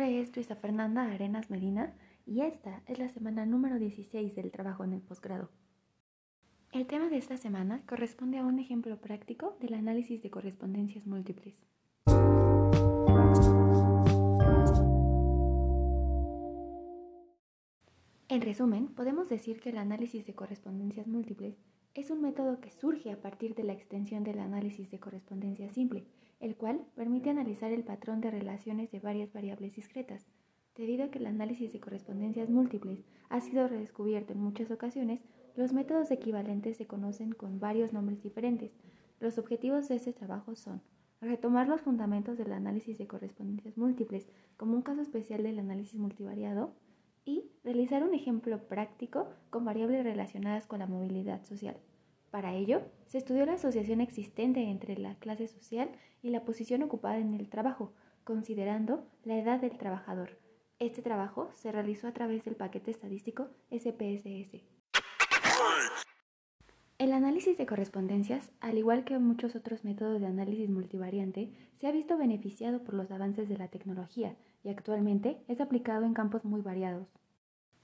[0.00, 1.92] nombre es Luisa Fernanda Arenas Medina
[2.24, 5.50] y esta es la semana número 16 del trabajo en el posgrado.
[6.72, 11.54] El tema de esta semana corresponde a un ejemplo práctico del análisis de correspondencias múltiples.
[18.28, 21.58] En resumen, podemos decir que el análisis de correspondencias múltiples
[21.92, 26.06] es un método que surge a partir de la extensión del análisis de correspondencia simple,
[26.40, 30.26] el cual permite analizar el patrón de relaciones de varias variables discretas.
[30.76, 35.20] Debido a que el análisis de correspondencias múltiples ha sido redescubierto en muchas ocasiones,
[35.54, 38.72] los métodos equivalentes se conocen con varios nombres diferentes.
[39.20, 40.80] Los objetivos de este trabajo son
[41.20, 46.72] retomar los fundamentos del análisis de correspondencias múltiples como un caso especial del análisis multivariado,
[47.24, 51.76] y realizar un ejemplo práctico con variables relacionadas con la movilidad social.
[52.30, 55.90] Para ello, se estudió la asociación existente entre la clase social
[56.22, 57.92] y la posición ocupada en el trabajo,
[58.24, 60.38] considerando la edad del trabajador.
[60.78, 64.62] Este trabajo se realizó a través del paquete estadístico SPSS.
[66.98, 71.92] El análisis de correspondencias, al igual que muchos otros métodos de análisis multivariante, se ha
[71.92, 76.60] visto beneficiado por los avances de la tecnología y actualmente es aplicado en campos muy
[76.60, 77.08] variados.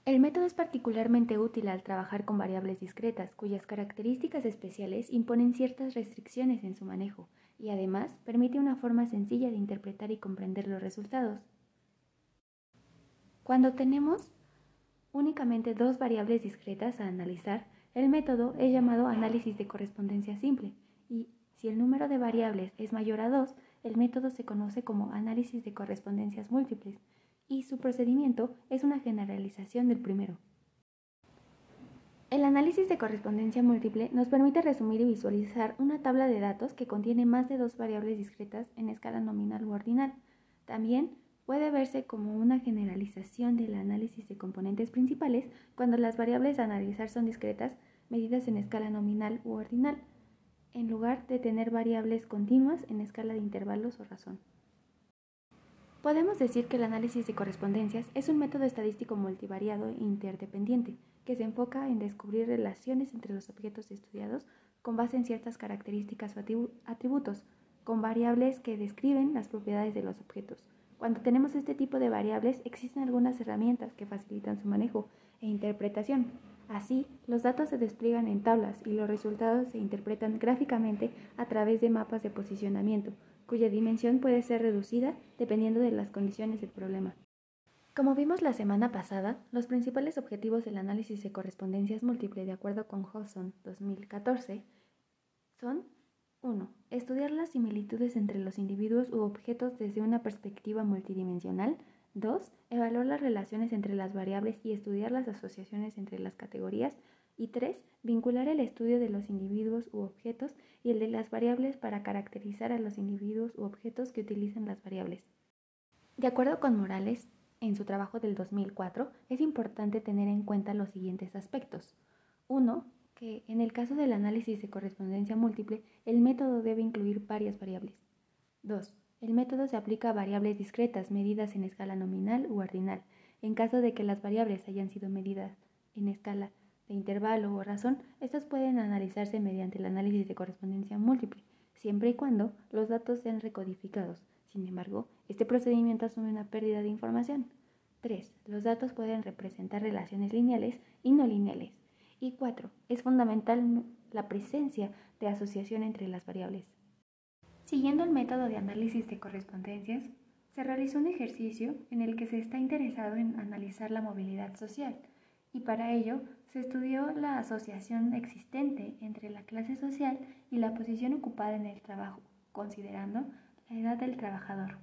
[0.06, 5.94] El método es particularmente útil al trabajar con variables discretas, cuyas características especiales imponen ciertas
[5.94, 10.80] restricciones en su manejo, y además permite una forma sencilla de interpretar y comprender los
[10.80, 11.40] resultados.
[13.42, 14.30] Cuando tenemos
[15.10, 20.72] únicamente dos variables discretas a analizar, el método es llamado análisis de correspondencia simple
[21.08, 25.12] y si el número de variables es mayor a 2, el método se conoce como
[25.12, 27.00] análisis de correspondencias múltiples
[27.48, 30.38] y su procedimiento es una generalización del primero.
[32.28, 36.88] El análisis de correspondencia múltiple nos permite resumir y visualizar una tabla de datos que
[36.88, 40.12] contiene más de dos variables discretas en escala nominal u ordinal.
[40.64, 46.64] También puede verse como una generalización del análisis de componentes principales cuando las variables a
[46.64, 47.76] analizar son discretas
[48.10, 49.96] medidas en escala nominal u ordinal,
[50.74, 54.40] en lugar de tener variables continuas en escala de intervalos o razón.
[56.06, 60.94] Podemos decir que el análisis de correspondencias es un método estadístico multivariado e interdependiente
[61.24, 64.46] que se enfoca en descubrir relaciones entre los objetos estudiados
[64.82, 67.42] con base en ciertas características o atributos,
[67.82, 70.62] con variables que describen las propiedades de los objetos.
[70.96, 75.08] Cuando tenemos este tipo de variables existen algunas herramientas que facilitan su manejo
[75.40, 76.26] e interpretación,
[76.68, 81.80] Así, los datos se despliegan en tablas y los resultados se interpretan gráficamente a través
[81.80, 83.12] de mapas de posicionamiento,
[83.46, 87.14] cuya dimensión puede ser reducida dependiendo de las condiciones del problema.
[87.94, 92.86] Como vimos la semana pasada, los principales objetivos del análisis de correspondencias múltiples de acuerdo
[92.86, 94.62] con Hodgson 2014
[95.58, 95.84] son
[96.42, 96.68] 1.
[96.90, 101.78] Estudiar las similitudes entre los individuos u objetos desde una perspectiva multidimensional
[102.12, 102.52] 2.
[102.70, 106.94] Evaluar las relaciones entre las variables y estudiar las asociaciones entre las categorías.
[107.36, 107.76] Y 3.
[108.02, 112.72] Vincular el estudio de los individuos u objetos y el de las variables para caracterizar
[112.72, 115.22] a los individuos u objetos que utilizan las variables.
[116.16, 117.28] De acuerdo con Morales,
[117.60, 121.94] en su trabajo del 2004, es importante tener en cuenta los siguientes aspectos.
[122.48, 122.86] 1.
[123.14, 127.94] Que en el caso del análisis de correspondencia múltiple, el método debe incluir varias variables.
[128.62, 128.94] 2.
[129.20, 133.02] El método se aplica a variables discretas medidas en escala nominal u ordinal.
[133.42, 135.56] En caso de que las variables hayan sido medidas
[135.94, 136.50] en escala
[136.88, 141.42] de intervalo o razón, estas pueden analizarse mediante el análisis de correspondencia múltiple,
[141.74, 144.22] siempre y cuando los datos sean recodificados.
[144.48, 147.46] Sin embargo, este procedimiento asume una pérdida de información.
[148.00, 148.32] 3.
[148.46, 151.72] Los datos pueden representar relaciones lineales y no lineales.
[152.20, 152.70] Y 4.
[152.88, 156.64] Es fundamental la presencia de asociación entre las variables.
[157.64, 160.04] Siguiendo el método de análisis de correspondencias,
[160.52, 164.96] se realizó un ejercicio en el que se está interesado en analizar la movilidad social
[165.56, 166.20] y para ello
[166.52, 170.18] se estudió la asociación existente entre la clase social
[170.50, 172.20] y la posición ocupada en el trabajo,
[172.52, 173.24] considerando
[173.70, 174.76] la edad del trabajador,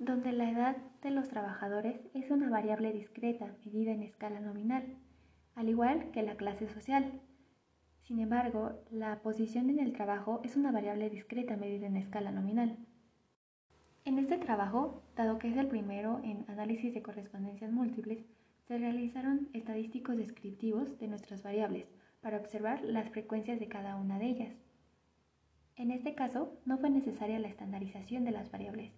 [0.00, 4.96] donde la edad de los trabajadores es una variable discreta medida en escala nominal,
[5.54, 7.20] al igual que la clase social,
[8.02, 12.76] sin embargo, la posición en el trabajo es una variable discreta medida en escala nominal.
[14.04, 18.24] En este trabajo, dado que es el primero en análisis de correspondencias múltiples,
[18.66, 21.86] se realizaron estadísticos descriptivos de nuestras variables
[22.20, 24.54] para observar las frecuencias de cada una de ellas.
[25.76, 28.92] En este caso, no fue necesaria la estandarización de las variables.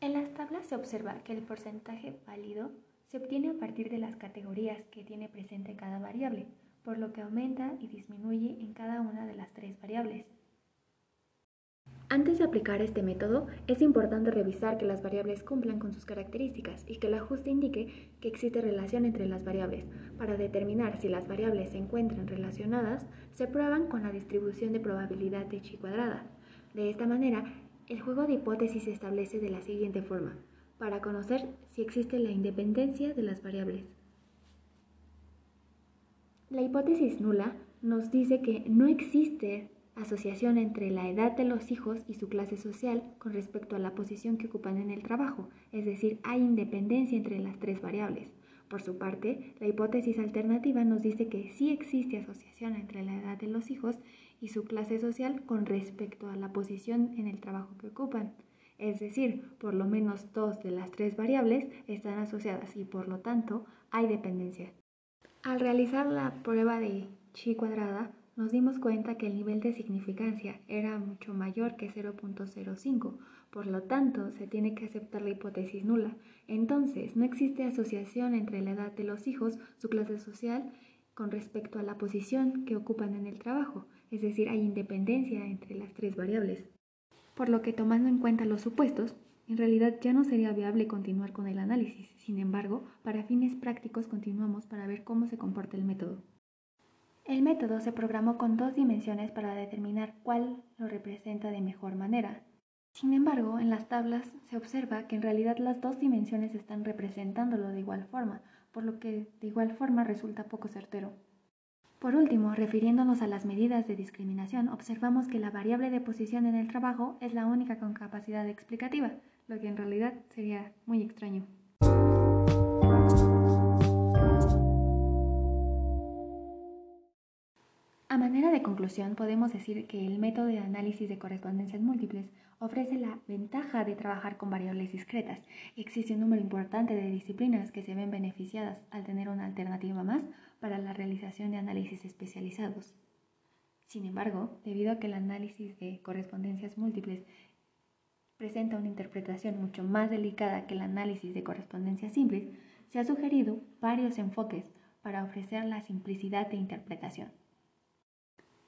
[0.00, 2.70] En las tablas se observa que el porcentaje válido
[3.06, 6.46] se obtiene a partir de las categorías que tiene presente cada variable,
[6.84, 10.26] por lo que aumenta y disminuye en cada una de las tres variables.
[12.16, 16.82] Antes de aplicar este método, es importante revisar que las variables cumplan con sus características
[16.88, 19.84] y que el ajuste indique que existe relación entre las variables.
[20.16, 23.04] Para determinar si las variables se encuentran relacionadas,
[23.34, 26.24] se prueban con la distribución de probabilidad de chi cuadrada.
[26.72, 27.44] De esta manera,
[27.86, 30.38] el juego de hipótesis se establece de la siguiente forma,
[30.78, 33.84] para conocer si existe la independencia de las variables.
[36.48, 37.52] La hipótesis nula
[37.82, 42.56] nos dice que no existe asociación entre la edad de los hijos y su clase
[42.56, 47.16] social con respecto a la posición que ocupan en el trabajo, es decir, hay independencia
[47.16, 48.28] entre las tres variables.
[48.68, 53.38] Por su parte, la hipótesis alternativa nos dice que sí existe asociación entre la edad
[53.38, 53.96] de los hijos
[54.40, 58.34] y su clase social con respecto a la posición en el trabajo que ocupan.
[58.78, 63.20] Es decir, por lo menos dos de las tres variables están asociadas y por lo
[63.20, 64.72] tanto hay dependencia.
[65.42, 70.60] Al realizar la prueba de chi cuadrada, nos dimos cuenta que el nivel de significancia
[70.68, 73.16] era mucho mayor que 0.05,
[73.50, 76.14] por lo tanto se tiene que aceptar la hipótesis nula.
[76.46, 80.70] Entonces, no existe asociación entre la edad de los hijos, su clase social,
[81.14, 85.74] con respecto a la posición que ocupan en el trabajo, es decir, hay independencia entre
[85.74, 86.68] las tres variables.
[87.34, 89.16] Por lo que tomando en cuenta los supuestos,
[89.48, 92.10] en realidad ya no sería viable continuar con el análisis.
[92.18, 96.22] Sin embargo, para fines prácticos continuamos para ver cómo se comporta el método.
[97.26, 102.42] El método se programó con dos dimensiones para determinar cuál lo representa de mejor manera.
[102.92, 107.68] Sin embargo, en las tablas se observa que en realidad las dos dimensiones están representándolo
[107.70, 111.14] de igual forma, por lo que de igual forma resulta poco certero.
[111.98, 116.54] Por último, refiriéndonos a las medidas de discriminación, observamos que la variable de posición en
[116.54, 119.10] el trabajo es la única con capacidad explicativa,
[119.48, 121.44] lo que en realidad sería muy extraño.
[128.08, 132.30] A manera de conclusión, podemos decir que el método de análisis de correspondencias múltiples
[132.60, 135.44] ofrece la ventaja de trabajar con variables discretas.
[135.74, 140.24] Existe un número importante de disciplinas que se ven beneficiadas al tener una alternativa más
[140.60, 142.94] para la realización de análisis especializados.
[143.86, 147.24] Sin embargo, debido a que el análisis de correspondencias múltiples
[148.36, 152.48] presenta una interpretación mucho más delicada que el análisis de correspondencias simples,
[152.86, 154.72] se ha sugerido varios enfoques
[155.02, 157.32] para ofrecer la simplicidad de interpretación.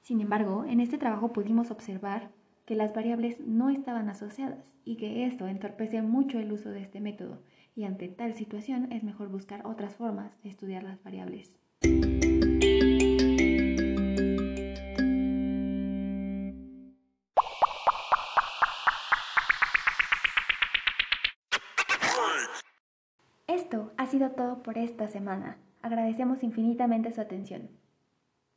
[0.09, 2.31] Sin embargo, en este trabajo pudimos observar
[2.65, 6.99] que las variables no estaban asociadas y que esto entorpece mucho el uso de este
[6.99, 7.43] método
[7.75, 11.53] y ante tal situación es mejor buscar otras formas de estudiar las variables.
[23.45, 25.59] Esto ha sido todo por esta semana.
[25.83, 27.69] Agradecemos infinitamente su atención.